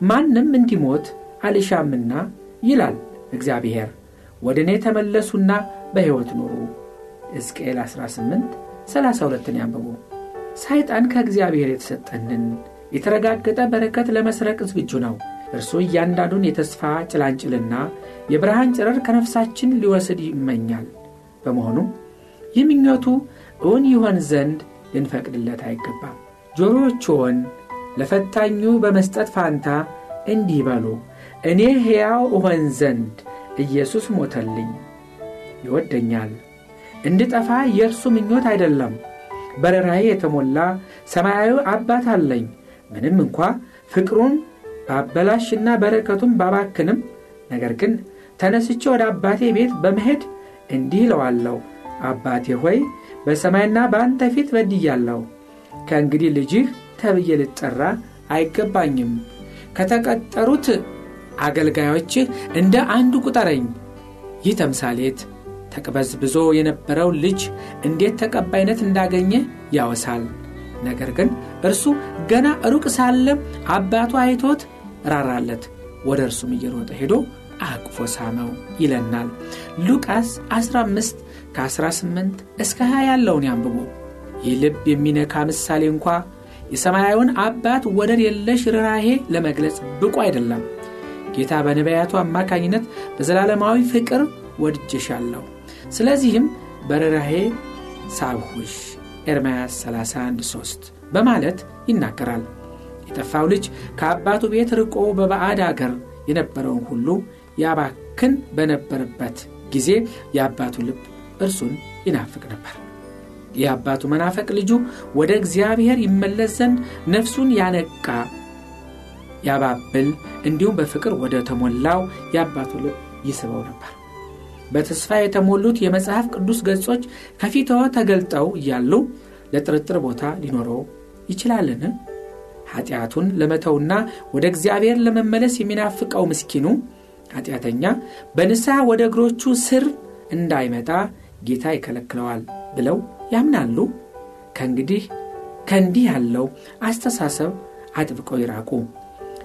ማንም 0.00 0.48
እንዲሞት 0.58 1.06
አልሻምና 1.40 2.12
ይላል 2.62 2.96
እግዚአብሔር። 3.32 3.88
ወደ 4.42 4.58
እኔ 4.64 4.70
ተመለሱና 4.84 5.50
በሕይወት 5.94 6.30
ኑሩ። 6.38 6.52
ሕዝቅኤል 7.34 7.78
18 7.82 8.52
32ን 8.92 9.58
ያንብቡ። 9.60 9.86
ሰይጣን 10.62 11.04
ከእግዚአብሔር 11.12 11.68
የተሰጠንን 11.72 12.44
የተረጋገጠ 12.94 13.60
በረከት 13.72 14.08
ለመስረቅ 14.14 14.58
ዝግጁ 14.70 14.92
ነው። 15.04 15.14
እርሱ 15.52 15.70
እያንዳንዱን 15.82 16.46
የተስፋ 16.48 16.80
ጭላንጭልና 17.10 17.74
የብርሃን 18.32 18.74
ጨረር 18.76 18.98
ከነፍሳችን 19.06 19.76
ሊወስድ 19.82 20.20
ይመኛል። 20.26 20.86
በመሆኑም 21.44 21.88
ይህ 22.54 22.64
ምኞቱ 22.70 23.06
እውን 23.62 23.84
ይሆን 23.92 24.18
ዘንድ 24.28 24.60
ልንፈቅድለት 24.94 25.60
አይገባም። 25.68 26.16
ጆሮዎችዎን 26.52 27.36
ለፈታኙ 28.00 28.62
በመስጠት 28.82 29.28
ፋንታ 29.34 29.66
እንዲህ 30.28 30.60
በሉ 30.66 30.84
እኔ 31.42 31.60
ሕያው 31.84 32.22
እሆን 32.36 32.62
ዘንድ 32.78 33.16
ኢየሱስ 33.64 34.06
ሞተልኝ። 34.16 34.70
ይወደኛል። 35.64 36.32
እንድጠፋ 37.04 37.48
የእርሱ 37.76 38.02
ምኞት 38.14 38.44
አይደለም። 38.50 38.92
በረራዬ 39.62 40.02
የተሞላ 40.08 40.58
ሰማያዊ 41.12 41.54
አባት 41.72 42.06
አለኝ። 42.14 42.44
ምንም 42.90 43.16
እንኳ 43.24 43.38
ፍቅሩን 43.92 44.34
ባበላሽና 44.88 45.68
በረከቱን 45.82 46.32
ባባክንም 46.40 46.98
ነገር 47.50 47.72
ግን 47.80 47.92
ተነስቼ 48.40 48.82
ወደ 48.92 49.02
አባቴ 49.10 49.50
ቤት 49.56 49.72
በመሄድ 49.82 50.22
እንዲህ 50.70 51.02
እለዋለሁ። 51.06 51.56
አባቴ 52.08 52.46
ሆይ 52.62 52.78
በሰማይና 53.24 53.78
በአንተ 53.92 54.30
ፊት 54.34 54.48
በድያለሁ። 54.54 55.20
ከእንግዲህ 55.88 56.30
ልጅህ 56.38 56.66
ተብዬ 57.00 57.30
ልጠራ 57.40 57.80
አይገባኝም። 58.30 59.12
ከተቀጠሩት 59.76 60.66
አገልጋዮችህ 61.40 62.26
እንደ 62.60 62.76
አንዱ 62.96 63.14
ቁጠረኝ። 63.26 63.64
ይህ 64.44 64.54
ተምሳሌት 64.60 65.18
ተቅበዝብዞ 65.74 66.36
የነበረው 66.56 67.10
ልጅ 67.24 67.40
እንዴት 67.88 68.14
ተቀባይነት 68.22 68.80
እንዳገኘ 68.86 69.32
ያወሳል። 69.76 70.22
ነገር 70.84 71.10
ግን 71.18 71.28
እርሱ 71.64 71.82
ገና 72.30 72.46
ሩቅ 72.72 72.84
ሳለ 72.96 73.26
አባቱ 73.74 74.12
አይቶት 74.22 74.60
ራራለት። 75.12 75.64
ወደ 76.04 76.20
እርሱም 76.28 76.52
እየሮጠ 76.56 76.90
ሄዶ 77.00 77.14
አቅፎ 77.66 77.96
ሳመው 78.12 78.50
ይለናል። 78.80 79.28
ሉቃስ 79.86 80.28
15 80.56 81.18
ከ18 81.56 82.30
እስከ 82.64 82.78
20 82.90 83.08
ያለውን 83.10 83.46
ያንብቡ። 83.48 83.76
ይህ 84.44 84.54
ልብ 84.62 84.76
የሚነካ 84.90 85.44
ምሳሌ 85.48 85.82
እንኳ 85.92 86.06
የሰማያዊውን 86.74 87.30
አባት 87.44 87.84
ወደር 87.98 88.20
የለሽ 88.24 88.62
ርራሄ 88.74 89.06
ለመግለጽ 89.34 89.76
ብቁ 90.00 90.14
አይደለም 90.24 90.62
ጌታ 91.34 91.52
በነቢያቱ 91.66 92.12
አማካኝነት 92.20 92.84
በዘላለማዊ 93.16 93.78
ፍቅር 93.92 94.22
ወድጀሻለሁ 94.64 95.42
ስለዚህም 95.90 96.46
በርራሄ 96.88 97.32
ሳብሁሽ 98.16 98.74
ኤርምያስ 99.30 99.74
31 99.82 100.42
3 100.48 100.84
በማለት 101.14 101.58
ይናገራል። 101.90 102.42
የጠፋው 103.08 103.46
ልጅ 103.52 103.64
ከአባቱ 103.98 104.42
ቤት 104.52 104.70
ርቆ 104.80 104.96
በባዕድ 105.18 105.60
አገር 105.68 105.92
የነበረውን 106.28 106.84
ሁሉ 106.90 107.08
ያባክን 107.62 108.34
በነበረበት 108.56 109.38
ጊዜ 109.74 109.88
የአባቱ 110.36 110.76
ልብ 110.88 111.00
እርሱን 111.40 111.72
ይናፍቅ 112.06 112.42
ነበር። 112.52 112.74
የአባቱ 113.56 114.02
መናፈቅ 114.12 114.48
ልጁ 114.58 114.70
ወደ 115.14 115.30
እግዚአብሔር 115.40 115.98
ይመለስ 116.04 116.52
ዘንድ 116.58 116.78
ነፍሱን 117.14 117.48
ያነቃ 117.58 118.06
ያባብል 119.44 120.08
እንዲሁም 120.48 120.76
በፍቅር 120.78 121.14
ወደ 121.22 121.36
ተሞላው 121.48 122.00
የአባቱ 122.34 122.72
ልብ 122.84 122.96
ይስበው 123.28 123.62
ነበር። 123.68 123.92
በተስፋ 124.72 125.18
የተሞሉት 125.20 125.78
የመጽሐፍ 125.84 126.26
ቅዱስ 126.34 126.58
ገጾች 126.68 127.02
ከፊትዎ 127.40 127.80
ተገልጠው 127.96 128.46
እያሉ 128.60 128.92
ለጥርጥር 129.54 129.98
ቦታ 130.04 130.22
ሊኖረው 130.42 130.80
ይችላልን? 131.30 131.82
ኃጢአቱን 132.72 133.26
ለመተውና 133.40 133.92
ወደ 134.34 134.44
እግዚአብሔር 134.52 134.98
ለመመለስ 135.06 135.54
የሚናፍቀው 135.60 136.24
ምስኪኑ 136.30 136.66
ኃጢአተኛ 137.34 137.84
በንስሐ 138.36 138.76
ወደ 138.90 139.02
እግሮቹ 139.08 139.52
ስር 139.64 139.84
እንዳይመጣ 140.32 140.90
ጌታ 141.44 141.64
ይከለክለዋል 141.74 142.40
ብለው 142.76 142.96
ያምናሉ? 143.34 143.76
ከእንግዲህ 144.56 145.02
ከእንዲህ 145.68 146.04
ያለው 146.10 146.46
አስተሳሰብ 146.82 147.50
አጥብቀው 147.96 148.38
ይራቁ 148.42 148.70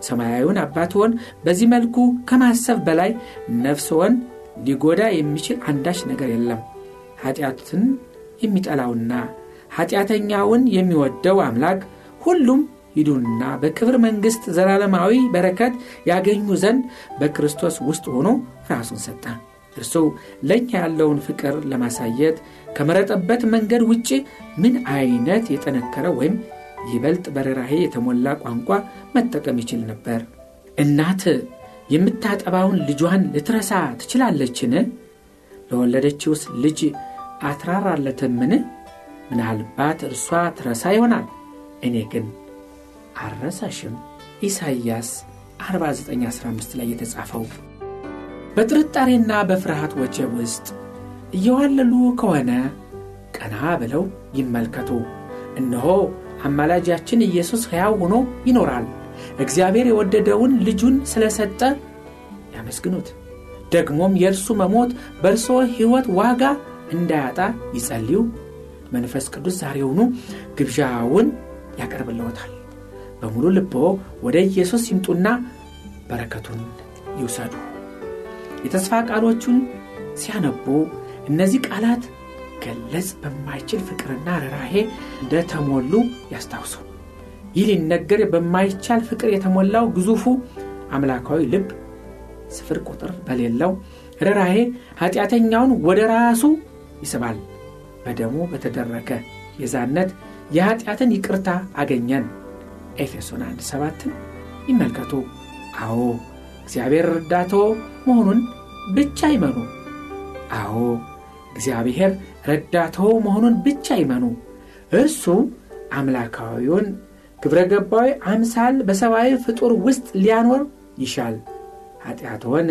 ሰማያዊውን 0.08 0.62
አባትዎን 0.64 1.14
በዚህ 1.46 1.68
መልኩ 1.74 1.96
ከማሰብ 2.30 2.80
በላይ 2.88 3.12
ነፍስዎን 3.66 4.16
ሊጎዳ 4.68 5.02
የሚችል 5.16 5.58
አንዳች 5.70 6.00
ነገር 6.12 6.30
የለም። 6.34 6.62
ኃጢአትን 7.24 7.84
የሚጠላውና 8.44 9.12
ኃጢአተኛውን 9.78 10.64
የሚወደው 10.76 11.38
አምላክ 11.46 11.80
ሁሉም 12.22 12.62
ሂዱና 12.96 13.44
በክብር 13.62 13.96
መንግሥት 14.04 14.44
ዘላለማዊ 14.58 15.14
በረከት 15.34 15.74
ያገኙ 16.10 16.48
ዘንድ 16.62 16.84
በክርስቶስ 17.20 17.78
ውስጥ 17.88 18.06
ሆኖ 18.16 18.28
ራሱን 18.72 19.00
ሰጠ። 19.06 19.24
እርሱ 19.76 19.94
ለእኛ 20.50 20.70
ያለውን 20.78 21.18
ፍቅር 21.26 21.56
ለማሳየት 21.72 22.38
ከመረጠበት 22.78 23.42
መንገድ 23.54 23.82
ውጭ 23.90 24.10
ምን 24.58 24.76
አይነት 24.96 25.46
የጠነከረ 25.54 26.06
ወይም 26.20 26.36
ይበልጥ 26.90 27.26
በርራሄ 27.36 27.74
የተሞላ 27.82 28.28
ቋንቋ 28.42 28.70
መጠቀም 29.16 29.60
ይችል 29.62 29.82
ነበር። 29.92 30.22
እናት 30.78 31.24
የምታጠባውን 31.90 32.80
ልጇን 32.88 33.24
ልትረሳ 33.34 33.72
ትችላለችን? 34.02 34.74
ለወለደችውስ 35.70 36.44
ልጅ 36.64 36.80
አትራራለትምን? 37.50 38.54
ምናልባት 39.30 40.00
እርሷ 40.10 40.28
ትረሳ 40.58 40.84
ይሆናል። 40.96 41.26
እኔ 41.86 41.96
ግን 42.12 42.26
አልረሳሽም። 43.24 43.96
ኢሳይያስ 44.42 45.10
4915 45.66 46.76
ላይ 46.80 46.88
የተጻፈው 46.92 47.44
በጥርጣሬና 48.56 49.32
በፍርሃት 49.50 49.94
ወጀብ 50.02 50.34
ውስጥ 50.42 50.68
እየዋለሉ 51.34 51.94
ከሆነ 52.20 52.52
ቀና 53.38 53.56
ብለው 53.82 54.04
ይመልከቱ። 54.38 54.90
እነሆ 55.58 55.88
አማላጃችን 56.46 57.26
ኢየሱስ 57.28 57.62
ሕያው 57.72 57.94
ሆኖ 58.02 58.16
ይኖራል። 58.48 58.86
እግዚአብሔር 59.40 59.88
የወደደውን 59.90 60.54
ልጁን 60.68 60.96
ስለሰጠ 61.12 61.62
ያመስግኑት። 62.56 63.08
ደግሞም 63.72 64.14
የእርሱ 64.22 64.48
መሞት 64.60 64.92
በእርሶ 65.22 65.48
ሕይወት 65.72 66.08
ዋጋ 66.20 66.42
እንዳያጣ 66.96 67.40
ይጸልዩ። 67.76 68.20
መንፈስ 68.94 69.26
ቅዱስ 69.34 69.56
ዛሬውኑ 69.62 70.00
ግብዣውን 70.58 71.28
ያቀርብለዎታል 71.80 72.52
በሙሉ 73.22 73.46
ልቦ 73.58 73.74
ወደ 74.24 74.38
ኢየሱስ 74.50 74.84
ይምጡና 74.92 75.28
በረከቱን 76.10 76.62
ይውሰዱ። 77.20 77.54
የተስፋ 78.66 79.00
ቃሎቹን 79.10 79.58
ሲያነቡ 80.22 80.66
እነዚህ 81.30 81.60
ቃላት 81.68 82.04
ገለጽ 82.64 83.10
በማይችል 83.22 83.82
ፍቅርና 83.88 84.28
ርራሄ 84.44 84.74
እንደተሞሉ 85.24 85.94
ያስታውሱ። 86.34 86.74
ይህ 87.56 87.66
ሊነገር 87.72 88.22
በማይቻል 88.32 89.02
ፍቅር 89.10 89.30
የተሞላው 89.34 89.86
ግዙፉ 89.98 90.24
አምላካዊ 90.96 91.42
ልብ 91.54 91.68
ስፍር 92.56 92.78
ቁጥር 92.88 93.12
በሌለው 93.28 93.72
ርራሄ 94.22 94.56
ኀጢአተኛውን 95.00 95.72
ወደ 95.88 96.00
ራሱ 96.12 96.44
ይስባል። 97.04 97.38
በደሙ 98.06 98.36
በተደረገ 98.52 99.10
የዛነት 99.62 100.10
የኀጢአትን 100.56 101.14
ይቅርታ 101.16 101.50
አገኘን። 101.82 102.26
ኤፌሶን 102.98 103.42
1 103.46 103.64
7 103.70 104.04
ይመልከቱ። 104.70 105.14
አዎ 105.82 105.98
እግዚአብሔር 106.64 107.06
ረዳቶ 107.14 107.54
መሆኑን 108.06 108.40
ብቻ 108.96 109.28
ይመኑ። 109.34 109.58
አዎ 110.60 110.76
እግዚአብሔር 111.54 112.12
ረዳቶ 112.48 112.96
መሆኑን 113.26 113.56
ብቻ 113.66 113.96
ይመኑ። 114.02 114.24
እርሱ 114.94 115.24
አምላካዊውን 115.98 116.88
ግብረ 117.40 117.60
ገባዊ 117.72 118.10
አምሳል 118.32 118.76
በሰብአዊ 118.88 119.32
ፍጡር 119.46 119.72
ውስጥ 119.86 120.08
ሊያኖር 120.22 120.62
ይሻል። 121.04 121.36
ኀጢአትዎን 122.06 122.70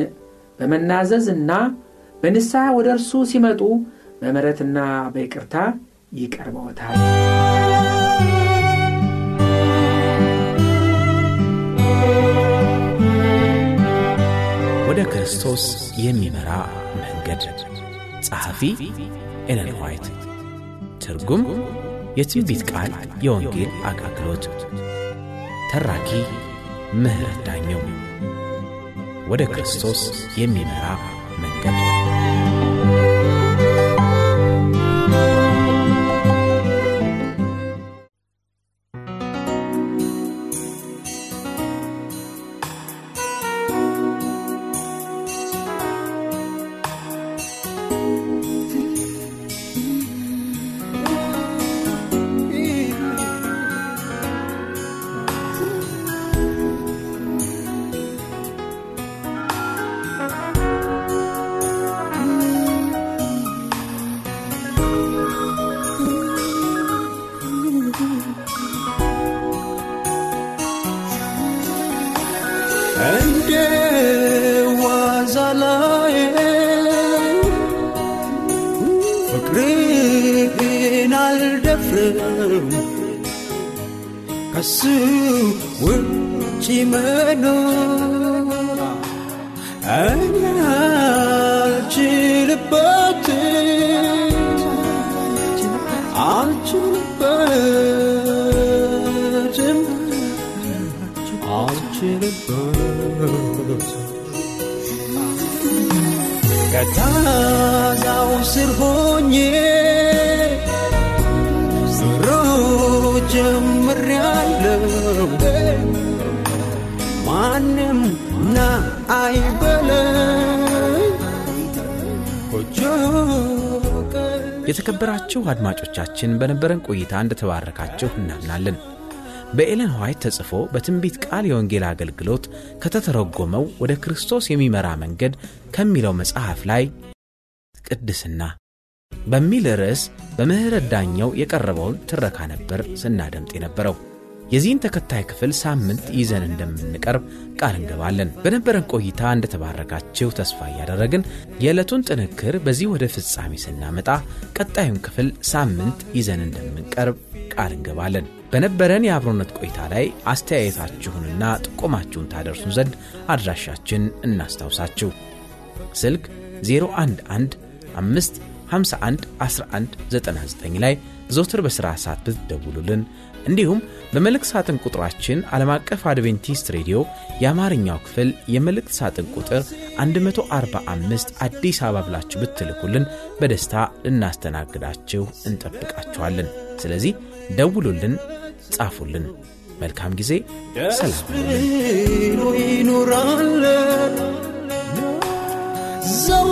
በመናዘዝ 0.59 1.27
እና 1.37 1.51
በንስሐ 2.15 2.65
ወደ 2.77 2.89
እርሱ 2.97 3.13
ሲመጡ 3.31 3.61
በምረትና 4.21 4.79
በይቅርታ 5.15 5.55
ይቀርበዎታል። 6.19 6.99
ወደ 14.89 15.01
ክርስቶስ 15.13 15.65
የሚመራ 16.03 16.51
መንገድ። 16.99 17.43
ጸሐፊ 18.27 18.61
ኤለን 19.49 19.73
ዋይት 19.81 20.07
ትርጉም 21.05 21.43
የትንቢት 22.17 22.63
ቃል 22.71 22.93
የወንጌል 23.25 23.73
አገልግሎት። 23.85 24.45
ተራኪ 25.71 26.11
ምህረት 26.97 27.39
ዳኘው። 27.47 27.83
ወደ 29.29 29.43
ክርስቶስ 29.53 30.01
የሚመራ 30.39 30.85
መንገድ 31.39 31.77
አልችልበት 101.57 102.79
ከታዛው 106.73 108.31
ስር 108.53 108.71
ሆኜ 108.79 109.35
ኑሮ 111.99 112.27
ጀምሬያለሁ 113.33 114.83
ማንም 117.27 118.01
ና 118.55 118.59
አይበለኝ 119.17 120.63
የተከበራችሁ 124.69 125.41
አድማጮቻችን 125.53 126.37
በነበረን 126.41 126.85
ቆይታ 126.89 127.15
እንደተባረካችሁ 127.25 128.11
እናምናለን 128.21 128.77
በኤለን 129.57 129.93
ዋይት 129.99 130.19
ተጽፎ 130.25 130.51
በትንቢት 130.73 131.17
ቃል 131.25 131.45
የወንጌል 131.49 131.85
አገልግሎት 131.89 132.45
ከተተረጎመው 132.83 133.65
ወደ 133.83 133.93
ክርስቶስ 134.05 134.45
የሚመራ 134.51 134.89
መንገድ 135.03 135.35
ከሚለው 135.77 136.15
መጽሐፍ 136.21 136.61
ላይ 136.71 136.85
ቅድስና 137.75 138.43
በሚል 139.13 139.67
ርዕስ 139.81 140.03
በምህረት 140.37 140.87
ዳኘው 140.93 141.31
የቀረበውን 141.41 142.01
ትረካ 142.11 142.39
ነበር 142.53 142.81
ስናደምጥ 143.03 143.53
የነበረው። 143.57 143.95
የዚህን 144.53 144.81
ተከታይ 144.85 145.23
ክፍል 145.29 145.53
ሳምንት 145.61 146.07
ይዘን 146.19 146.43
እንደምንቀርብ 146.49 147.23
ቃል 147.61 147.75
እንገባለን። 147.79 148.33
በነበረን 148.43 148.89
ቆይታ 148.93 149.31
እንደተባረካችሁ 149.37 150.29
ተስፋ 150.39 150.59
እያደረግን 150.71 151.23
የዕለቱን 151.65 152.05
ጥንክር 152.09 152.57
በዚህ 152.67 152.91
ወደ 152.93 153.07
ፍጻሜ 153.15 153.53
ስናመጣ 153.65 154.09
ቀጣዩን 154.59 154.99
ክፍል 155.07 155.31
ሳምንት 155.53 156.01
ይዘን 156.19 156.43
እንደምንቀርብ 156.47 157.19
ቃል 157.55 157.73
እንገባለን 157.77 158.27
በነበረን 158.55 159.07
የአብሮነት 159.07 159.51
ቆይታ 159.59 159.79
ላይ 159.93 160.05
አስተያየታችሁንና 160.33 161.45
ጥቆማችሁን 161.65 162.29
ታደርሱን 162.33 162.75
ዘንድ 162.77 162.93
አድራሻችን 163.35 164.03
እናስታውሳችሁ። 164.27 165.09
ስልክ 166.03 166.25
011 166.69 167.57
551 167.97 169.27
1199 169.41 170.79
ላይ 170.85 170.95
ዘውትር 171.31 171.61
በሥራ 171.67 171.87
ሰዓት 172.05 172.21
ብትደውሉልን 172.27 173.03
እንዲሁም 173.47 173.81
በመልእክት 174.13 174.49
ሳጥን 174.51 174.81
ቁጥራችን 174.85 175.43
ዓለም 175.55 175.71
አቀፍ 175.75 176.03
አድቬንቲስት 176.11 176.67
ሬዲዮ 176.77 176.99
የአማርኛው 177.43 177.99
ክፍል 178.07 178.31
የመልእክት 178.55 178.95
ሳጥን 178.99 179.27
ቁጥር 179.37 179.63
145 179.99 181.35
አዲስ 181.47 181.81
አበባ 181.87 182.05
ብላችሁ 182.07 182.41
ብትልኩልን 182.45 183.07
በደስታ 183.41 183.75
ልናስተናግዳችሁ 184.07 185.25
እንጠብቃችኋለን። 185.51 186.49
ስለዚህ 186.79 187.13
ደውሉልን 187.57 188.15
ጻፉልን። 188.71 189.27
መልካም 189.81 190.13
ጊዜ። 190.15 190.33
ሰላም 190.99 191.25
ሁኑልን 191.29 192.43
ይኖራል። 192.61 193.43
ዘወ 196.19 196.51